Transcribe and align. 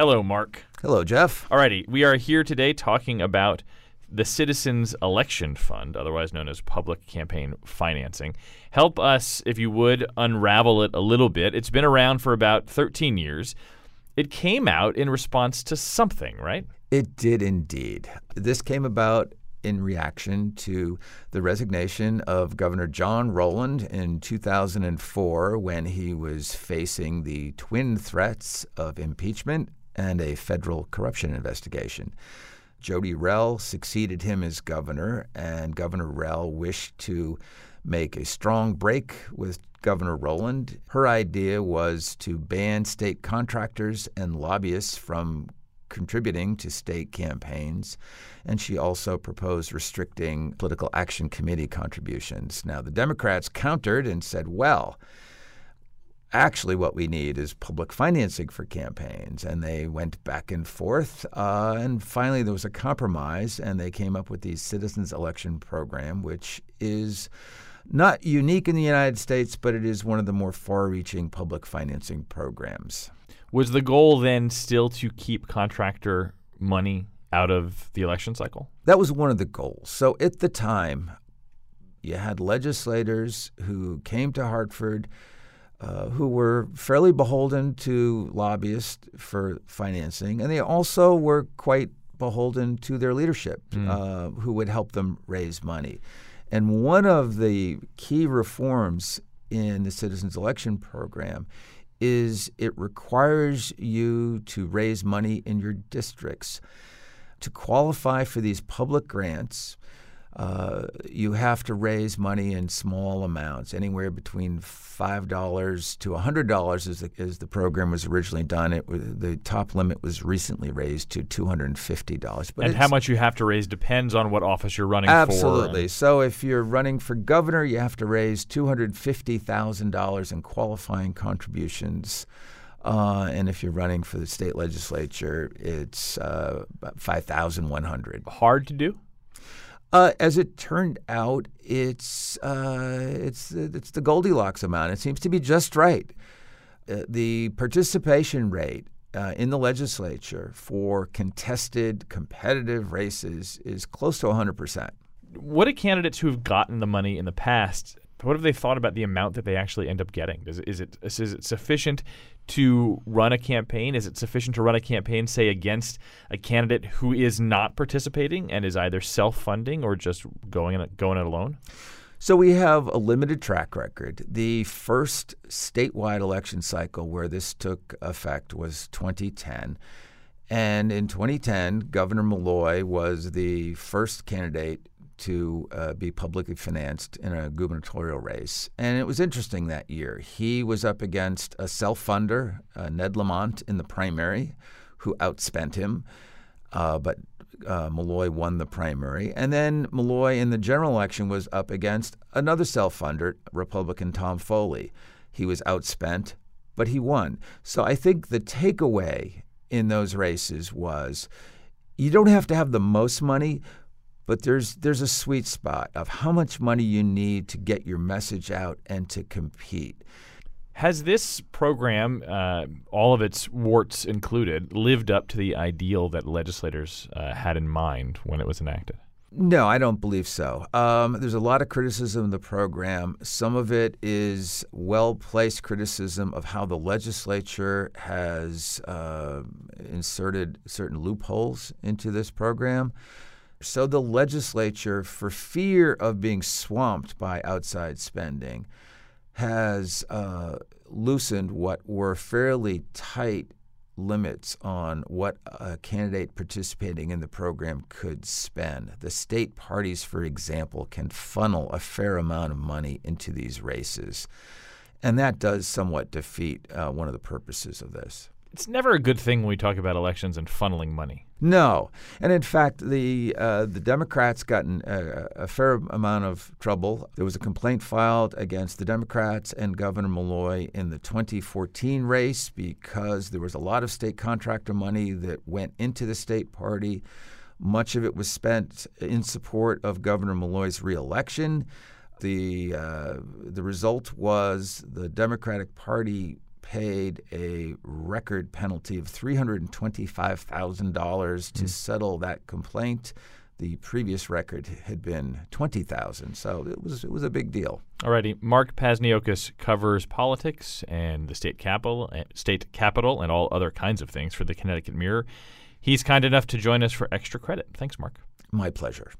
Hello, 0.00 0.22
Mark. 0.22 0.64
Hello, 0.80 1.04
Jeff. 1.04 1.46
Alrighty, 1.50 1.86
we 1.86 2.04
are 2.04 2.16
here 2.16 2.42
today 2.42 2.72
talking 2.72 3.20
about 3.20 3.62
the 4.10 4.24
Citizens 4.24 4.96
Election 5.02 5.54
Fund, 5.54 5.94
otherwise 5.94 6.32
known 6.32 6.48
as 6.48 6.62
public 6.62 7.04
campaign 7.04 7.52
financing. 7.66 8.34
Help 8.70 8.98
us, 8.98 9.42
if 9.44 9.58
you 9.58 9.70
would, 9.70 10.06
unravel 10.16 10.82
it 10.84 10.92
a 10.94 11.00
little 11.00 11.28
bit. 11.28 11.54
It's 11.54 11.68
been 11.68 11.84
around 11.84 12.20
for 12.20 12.32
about 12.32 12.66
13 12.66 13.18
years. 13.18 13.54
It 14.16 14.30
came 14.30 14.66
out 14.66 14.96
in 14.96 15.10
response 15.10 15.62
to 15.64 15.76
something, 15.76 16.38
right? 16.38 16.66
It 16.90 17.14
did 17.14 17.42
indeed. 17.42 18.08
This 18.34 18.62
came 18.62 18.86
about 18.86 19.34
in 19.62 19.82
reaction 19.82 20.54
to 20.54 20.98
the 21.32 21.42
resignation 21.42 22.22
of 22.22 22.56
Governor 22.56 22.86
John 22.86 23.32
Rowland 23.32 23.82
in 23.82 24.20
2004 24.20 25.58
when 25.58 25.84
he 25.84 26.14
was 26.14 26.54
facing 26.54 27.24
the 27.24 27.52
twin 27.58 27.98
threats 27.98 28.64
of 28.78 28.98
impeachment 28.98 29.68
and 29.96 30.20
a 30.20 30.34
federal 30.34 30.88
corruption 30.90 31.34
investigation. 31.34 32.14
Jodi 32.80 33.14
Rell 33.14 33.58
succeeded 33.58 34.22
him 34.22 34.42
as 34.42 34.60
governor, 34.60 35.26
and 35.34 35.76
Governor 35.76 36.08
Rell 36.08 36.50
wished 36.50 36.96
to 36.98 37.38
make 37.84 38.16
a 38.16 38.24
strong 38.24 38.74
break 38.74 39.14
with 39.32 39.58
Governor 39.82 40.16
Rowland. 40.16 40.78
Her 40.88 41.06
idea 41.06 41.62
was 41.62 42.16
to 42.16 42.38
ban 42.38 42.84
state 42.84 43.22
contractors 43.22 44.08
and 44.16 44.34
lobbyists 44.34 44.96
from 44.96 45.48
contributing 45.88 46.56
to 46.56 46.70
state 46.70 47.12
campaigns. 47.12 47.98
And 48.46 48.60
she 48.60 48.78
also 48.78 49.18
proposed 49.18 49.72
restricting 49.72 50.52
political 50.52 50.88
action 50.94 51.28
committee 51.28 51.66
contributions. 51.66 52.64
Now, 52.64 52.80
the 52.80 52.90
Democrats 52.90 53.48
countered 53.48 54.06
and 54.06 54.22
said, 54.22 54.48
well, 54.48 54.98
actually 56.32 56.76
what 56.76 56.94
we 56.94 57.06
need 57.06 57.38
is 57.38 57.54
public 57.54 57.92
financing 57.92 58.48
for 58.48 58.64
campaigns. 58.64 59.44
And 59.44 59.62
they 59.62 59.86
went 59.86 60.22
back 60.24 60.50
and 60.50 60.66
forth. 60.66 61.26
Uh, 61.32 61.76
and 61.78 62.02
finally, 62.02 62.42
there 62.42 62.52
was 62.52 62.64
a 62.64 62.70
compromise, 62.70 63.58
and 63.58 63.78
they 63.78 63.90
came 63.90 64.16
up 64.16 64.30
with 64.30 64.42
the 64.42 64.56
Citizens 64.56 65.12
Election 65.12 65.58
Program, 65.58 66.22
which 66.22 66.60
is 66.78 67.28
not 67.90 68.24
unique 68.24 68.68
in 68.68 68.76
the 68.76 68.82
United 68.82 69.18
States, 69.18 69.56
but 69.56 69.74
it 69.74 69.84
is 69.84 70.04
one 70.04 70.18
of 70.18 70.26
the 70.26 70.32
more 70.32 70.52
far 70.52 70.88
reaching 70.88 71.28
public 71.28 71.66
financing 71.66 72.24
programs. 72.24 73.10
Was 73.52 73.72
the 73.72 73.82
goal 73.82 74.20
then 74.20 74.48
still 74.50 74.88
to 74.90 75.10
keep 75.10 75.48
contractor 75.48 76.34
money 76.58 77.06
out 77.32 77.50
of 77.50 77.90
the 77.94 78.02
election 78.02 78.34
cycle? 78.34 78.70
That 78.84 78.98
was 78.98 79.10
one 79.10 79.30
of 79.30 79.38
the 79.38 79.44
goals. 79.44 79.90
So 79.90 80.16
at 80.20 80.38
the 80.38 80.48
time, 80.48 81.10
you 82.02 82.14
had 82.14 82.38
legislators 82.38 83.50
who 83.62 84.00
came 84.04 84.32
to 84.34 84.46
Hartford 84.46 85.08
uh, 85.80 86.08
who 86.10 86.28
were 86.28 86.68
fairly 86.74 87.12
beholden 87.12 87.74
to 87.74 88.30
lobbyists 88.32 89.08
for 89.16 89.60
financing, 89.66 90.40
and 90.40 90.50
they 90.50 90.60
also 90.60 91.14
were 91.14 91.46
quite 91.56 91.90
beholden 92.18 92.76
to 92.76 92.98
their 92.98 93.14
leadership, 93.14 93.62
mm. 93.70 93.88
uh, 93.88 94.30
who 94.40 94.52
would 94.52 94.68
help 94.68 94.92
them 94.92 95.18
raise 95.26 95.62
money. 95.64 95.98
And 96.52 96.82
one 96.84 97.06
of 97.06 97.36
the 97.36 97.78
key 97.96 98.26
reforms 98.26 99.20
in 99.50 99.84
the 99.84 99.90
Citizens 99.90 100.36
Election 100.36 100.78
Program 100.78 101.46
is 102.00 102.50
it 102.58 102.76
requires 102.78 103.72
you 103.78 104.40
to 104.40 104.66
raise 104.66 105.04
money 105.04 105.42
in 105.44 105.58
your 105.58 105.74
districts. 105.74 106.60
To 107.40 107.50
qualify 107.50 108.24
for 108.24 108.40
these 108.40 108.60
public 108.60 109.06
grants, 109.08 109.76
uh, 110.36 110.86
you 111.10 111.32
have 111.32 111.64
to 111.64 111.74
raise 111.74 112.16
money 112.16 112.52
in 112.52 112.68
small 112.68 113.24
amounts, 113.24 113.74
anywhere 113.74 114.10
between 114.10 114.60
five 114.60 115.26
dollars 115.26 115.96
to 115.96 116.14
hundred 116.14 116.46
dollars, 116.46 116.86
as 116.86 117.00
the, 117.00 117.10
as 117.18 117.38
the 117.38 117.48
program 117.48 117.90
was 117.90 118.06
originally 118.06 118.44
done. 118.44 118.72
It 118.72 118.86
was, 118.88 119.02
the 119.02 119.36
top 119.38 119.74
limit 119.74 120.02
was 120.02 120.22
recently 120.22 120.70
raised 120.70 121.10
to 121.10 121.24
two 121.24 121.46
hundred 121.46 121.66
and 121.66 121.78
fifty 121.78 122.16
dollars. 122.16 122.52
And 122.62 122.76
how 122.76 122.86
much 122.86 123.08
you 123.08 123.16
have 123.16 123.34
to 123.36 123.44
raise 123.44 123.66
depends 123.66 124.14
on 124.14 124.30
what 124.30 124.44
office 124.44 124.78
you're 124.78 124.86
running 124.86 125.10
absolutely. 125.10 125.40
for. 125.40 125.64
Absolutely. 125.64 125.88
So 125.88 126.20
if 126.20 126.44
you're 126.44 126.62
running 126.62 127.00
for 127.00 127.16
governor, 127.16 127.64
you 127.64 127.80
have 127.80 127.96
to 127.96 128.06
raise 128.06 128.44
two 128.44 128.66
hundred 128.66 128.96
fifty 128.96 129.36
thousand 129.36 129.90
dollars 129.90 130.30
in 130.30 130.42
qualifying 130.42 131.12
contributions. 131.12 132.26
Uh, 132.82 133.28
and 133.30 133.48
if 133.48 133.62
you're 133.62 133.72
running 133.72 134.02
for 134.02 134.18
the 134.18 134.26
state 134.26 134.56
legislature, 134.56 135.50
it's 135.56 136.16
uh, 136.18 136.64
about 136.80 137.00
five 137.00 137.24
thousand 137.24 137.68
one 137.68 137.84
hundred. 137.84 138.22
Hard 138.26 138.66
to 138.68 138.74
do. 138.74 138.98
Uh, 139.92 140.12
as 140.20 140.38
it 140.38 140.56
turned 140.56 140.98
out, 141.08 141.48
it's 141.58 142.38
uh, 142.38 142.98
it's 143.00 143.50
it's 143.50 143.90
the 143.90 144.00
Goldilocks 144.00 144.62
amount. 144.62 144.92
It 144.92 144.98
seems 144.98 145.18
to 145.20 145.28
be 145.28 145.40
just 145.40 145.74
right. 145.74 146.10
Uh, 146.88 147.02
the 147.08 147.50
participation 147.50 148.50
rate 148.50 148.86
uh, 149.14 149.34
in 149.36 149.50
the 149.50 149.58
legislature 149.58 150.52
for 150.54 151.06
contested, 151.06 152.08
competitive 152.08 152.92
races 152.92 153.60
is 153.64 153.84
close 153.84 154.18
to 154.20 154.28
100 154.28 154.52
percent. 154.52 154.90
What 155.36 155.64
do 155.64 155.72
candidates 155.72 156.18
who 156.18 156.28
have 156.28 156.44
gotten 156.44 156.80
the 156.80 156.86
money 156.86 157.18
in 157.18 157.24
the 157.24 157.32
past 157.32 157.98
what 158.22 158.36
have 158.36 158.42
they 158.42 158.52
thought 158.52 158.76
about 158.76 158.94
the 158.94 159.02
amount 159.02 159.34
that 159.34 159.44
they 159.44 159.56
actually 159.56 159.88
end 159.88 160.00
up 160.00 160.12
getting? 160.12 160.42
Is, 160.46 160.58
it 160.58 160.98
is 161.02 161.20
it 161.20 161.44
sufficient 161.44 162.02
to 162.48 163.00
run 163.06 163.32
a 163.32 163.38
campaign? 163.38 163.94
Is 163.94 164.06
it 164.06 164.16
sufficient 164.16 164.54
to 164.56 164.62
run 164.62 164.74
a 164.74 164.80
campaign, 164.80 165.26
say, 165.26 165.48
against 165.48 165.98
a 166.30 166.36
candidate 166.36 166.86
who 166.86 167.12
is 167.12 167.40
not 167.40 167.76
participating 167.76 168.50
and 168.50 168.64
is 168.64 168.76
either 168.76 169.00
self-funding 169.00 169.84
or 169.84 169.96
just 169.96 170.24
going 170.50 170.86
going 170.96 171.18
it 171.18 171.26
alone? 171.26 171.58
So 172.18 172.36
we 172.36 172.52
have 172.52 172.86
a 172.86 172.98
limited 172.98 173.40
track 173.40 173.74
record. 173.74 174.26
The 174.28 174.64
first 174.64 175.34
statewide 175.48 176.20
election 176.20 176.60
cycle 176.60 177.08
where 177.08 177.28
this 177.28 177.54
took 177.54 177.94
effect 178.02 178.52
was 178.52 178.88
2010. 178.88 179.78
And 180.50 180.92
in 180.92 181.08
2010, 181.08 181.88
Governor 181.90 182.22
Malloy 182.22 182.84
was 182.84 183.30
the 183.30 183.72
first 183.74 184.26
candidate 184.26 184.86
to 185.20 185.68
uh, 185.72 185.92
be 185.94 186.10
publicly 186.10 186.54
financed 186.54 187.16
in 187.18 187.34
a 187.34 187.50
gubernatorial 187.50 188.18
race. 188.18 188.70
And 188.78 188.98
it 188.98 189.06
was 189.06 189.20
interesting 189.20 189.66
that 189.66 189.90
year. 189.90 190.18
He 190.18 190.62
was 190.62 190.84
up 190.84 191.02
against 191.02 191.54
a 191.58 191.68
self 191.68 192.04
funder, 192.04 192.60
uh, 192.74 192.88
Ned 192.88 193.16
Lamont, 193.16 193.62
in 193.68 193.76
the 193.76 193.84
primary, 193.84 194.54
who 194.98 195.14
outspent 195.16 195.74
him. 195.74 196.04
Uh, 196.72 196.98
but 196.98 197.18
uh, 197.66 197.90
Malloy 197.90 198.30
won 198.30 198.58
the 198.58 198.66
primary. 198.66 199.32
And 199.34 199.52
then 199.52 199.86
Malloy 199.92 200.36
in 200.36 200.50
the 200.50 200.58
general 200.58 200.92
election 200.92 201.28
was 201.28 201.48
up 201.52 201.70
against 201.70 202.16
another 202.32 202.64
self 202.64 202.98
funder, 202.98 203.34
Republican 203.52 204.12
Tom 204.12 204.38
Foley. 204.38 204.92
He 205.30 205.46
was 205.46 205.62
outspent, 205.66 206.34
but 206.76 206.88
he 206.88 206.98
won. 206.98 207.38
So 207.62 207.84
I 207.84 207.94
think 207.94 208.28
the 208.28 208.40
takeaway 208.40 209.42
in 209.70 209.88
those 209.88 210.14
races 210.14 210.72
was 210.72 211.28
you 211.96 212.10
don't 212.10 212.28
have 212.28 212.46
to 212.48 212.54
have 212.54 212.72
the 212.72 212.80
most 212.80 213.20
money, 213.20 213.60
but 214.30 214.42
there's 214.42 214.76
there's 214.76 215.00
a 215.00 215.08
sweet 215.08 215.44
spot 215.44 215.90
of 215.96 216.06
how 216.06 216.30
much 216.30 216.60
money 216.60 216.84
you 216.84 217.02
need 217.02 217.48
to 217.48 217.58
get 217.58 217.84
your 217.84 217.98
message 217.98 218.52
out 218.52 218.78
and 218.86 219.10
to 219.10 219.24
compete. 219.24 220.04
Has 220.74 221.02
this 221.02 221.40
program, 221.40 222.22
uh, 222.28 222.66
all 222.92 223.12
of 223.12 223.22
its 223.22 223.48
warts 223.48 224.04
included, 224.04 224.72
lived 224.72 225.10
up 225.10 225.26
to 225.30 225.36
the 225.36 225.56
ideal 225.56 226.08
that 226.10 226.28
legislators 226.28 227.08
uh, 227.12 227.34
had 227.34 227.56
in 227.56 227.68
mind 227.68 228.20
when 228.22 228.40
it 228.40 228.46
was 228.46 228.60
enacted? 228.60 228.98
No, 229.32 229.66
I 229.66 229.78
don't 229.78 230.00
believe 230.00 230.28
so. 230.28 230.64
Um, 230.72 231.16
there's 231.18 231.34
a 231.34 231.40
lot 231.40 231.60
of 231.60 231.68
criticism 231.68 232.26
of 232.26 232.30
the 232.30 232.38
program. 232.38 233.16
Some 233.24 233.56
of 233.56 233.72
it 233.72 233.96
is 234.00 234.64
well 234.70 235.16
placed 235.16 235.64
criticism 235.64 236.32
of 236.34 236.44
how 236.44 236.66
the 236.66 236.78
legislature 236.78 237.90
has 237.96 238.80
uh, 238.86 239.42
inserted 239.90 240.60
certain 240.66 241.00
loopholes 241.00 241.72
into 241.82 242.12
this 242.12 242.30
program. 242.30 242.92
So 243.62 243.86
the 243.86 244.00
legislature, 244.00 245.04
for 245.04 245.28
fear 245.28 245.92
of 245.92 246.20
being 246.20 246.42
swamped 246.42 247.18
by 247.18 247.42
outside 247.44 247.98
spending, 247.98 248.66
has 249.32 250.02
uh, 250.08 250.56
loosened 250.88 251.50
what 251.50 251.80
were 251.86 252.14
fairly 252.14 252.84
tight 252.94 253.52
limits 253.98 254.56
on 254.62 255.02
what 255.08 255.36
a 255.46 255.76
candidate 255.76 256.34
participating 256.34 257.10
in 257.10 257.20
the 257.20 257.28
program 257.28 257.84
could 257.90 258.24
spend. 258.24 258.92
The 259.00 259.10
state 259.10 259.56
parties, 259.56 260.04
for 260.04 260.24
example, 260.24 260.86
can 260.90 261.10
funnel 261.10 261.70
a 261.70 261.78
fair 261.78 262.16
amount 262.16 262.52
of 262.52 262.58
money 262.58 263.00
into 263.04 263.30
these 263.30 263.60
races. 263.60 264.26
And 265.02 265.18
that 265.18 265.38
does 265.38 265.66
somewhat 265.66 266.10
defeat 266.10 266.66
uh, 266.72 266.90
one 266.90 267.08
of 267.08 267.12
the 267.12 267.18
purposes 267.18 267.82
of 267.82 267.92
this. 267.92 268.30
It's 268.52 268.66
never 268.66 268.90
a 268.92 268.98
good 268.98 269.18
thing 269.18 269.40
when 269.40 269.48
we 269.48 269.56
talk 269.56 269.76
about 269.76 269.94
elections 269.96 270.36
and 270.36 270.48
funneling 270.48 270.90
money. 270.90 271.26
No, 271.40 271.90
and 272.20 272.32
in 272.32 272.42
fact, 272.42 272.86
the 272.86 273.34
uh, 273.38 273.64
the 273.64 273.80
Democrats 273.80 274.42
got 274.42 274.66
a, 274.66 275.46
fair 275.46 275.74
amount 275.90 276.24
of 276.24 276.52
trouble. 276.58 277.08
There 277.14 277.24
was 277.24 277.36
a 277.36 277.38
complaint 277.38 277.82
filed 277.82 278.34
against 278.36 278.78
the 278.78 278.84
Democrats 278.84 279.52
and 279.54 279.76
Governor 279.76 280.08
Malloy 280.08 280.68
in 280.74 280.90
the 280.90 280.98
2014 280.98 282.02
race 282.02 282.50
because 282.50 283.30
there 283.30 283.40
was 283.40 283.54
a 283.54 283.58
lot 283.58 283.82
of 283.82 283.90
state 283.90 284.18
contractor 284.18 284.74
money 284.74 285.12
that 285.12 285.46
went 285.48 285.72
into 285.78 286.04
the 286.04 286.14
state 286.14 286.52
party. 286.52 287.02
Much 287.58 287.94
of 287.94 288.04
it 288.04 288.14
was 288.14 288.30
spent 288.30 288.86
in 289.00 289.22
support 289.22 289.80
of 289.84 290.02
Governor 290.02 290.34
Malloy's 290.34 290.82
reelection. 290.82 291.64
The 292.20 292.74
uh, 292.76 293.14
the 293.44 293.62
result 293.62 294.12
was 294.12 294.84
the 294.86 295.08
Democratic 295.08 295.74
Party 295.74 296.38
paid 296.70 297.20
a 297.32 297.74
record 297.82 298.52
penalty 298.52 298.96
of 298.96 299.06
$325,000 299.06 301.52
to 301.52 301.66
settle 301.66 302.18
that 302.18 302.46
complaint. 302.46 303.12
The 303.58 303.74
previous 303.76 304.28
record 304.30 304.68
had 304.84 305.02
been 305.02 305.40
20,000, 305.50 306.34
so 306.34 306.64
it 306.68 306.80
was 306.80 307.02
it 307.02 307.10
was 307.10 307.24
a 307.24 307.30
big 307.30 307.50
deal. 307.50 307.82
Alrighty, 307.98 308.40
Mark 308.40 308.76
Pazniokas 308.76 309.50
covers 309.58 310.06
politics 310.06 310.84
and 310.86 311.26
the 311.26 311.34
state 311.34 311.58
capital, 311.58 312.08
eh, 312.14 312.22
state 312.34 312.70
capital, 312.70 313.20
and 313.20 313.32
all 313.32 313.48
other 313.50 313.72
kinds 313.72 314.00
of 314.00 314.08
things 314.08 314.32
for 314.32 314.44
the 314.44 314.54
Connecticut 314.54 314.94
Mirror. 314.94 315.26
He's 315.80 316.04
kind 316.04 316.24
enough 316.24 316.46
to 316.46 316.56
join 316.56 316.84
us 316.84 316.92
for 316.92 317.08
extra 317.10 317.40
credit. 317.40 317.66
Thanks, 317.74 317.98
Mark. 317.98 318.20
My 318.52 318.70
pleasure. 318.70 319.10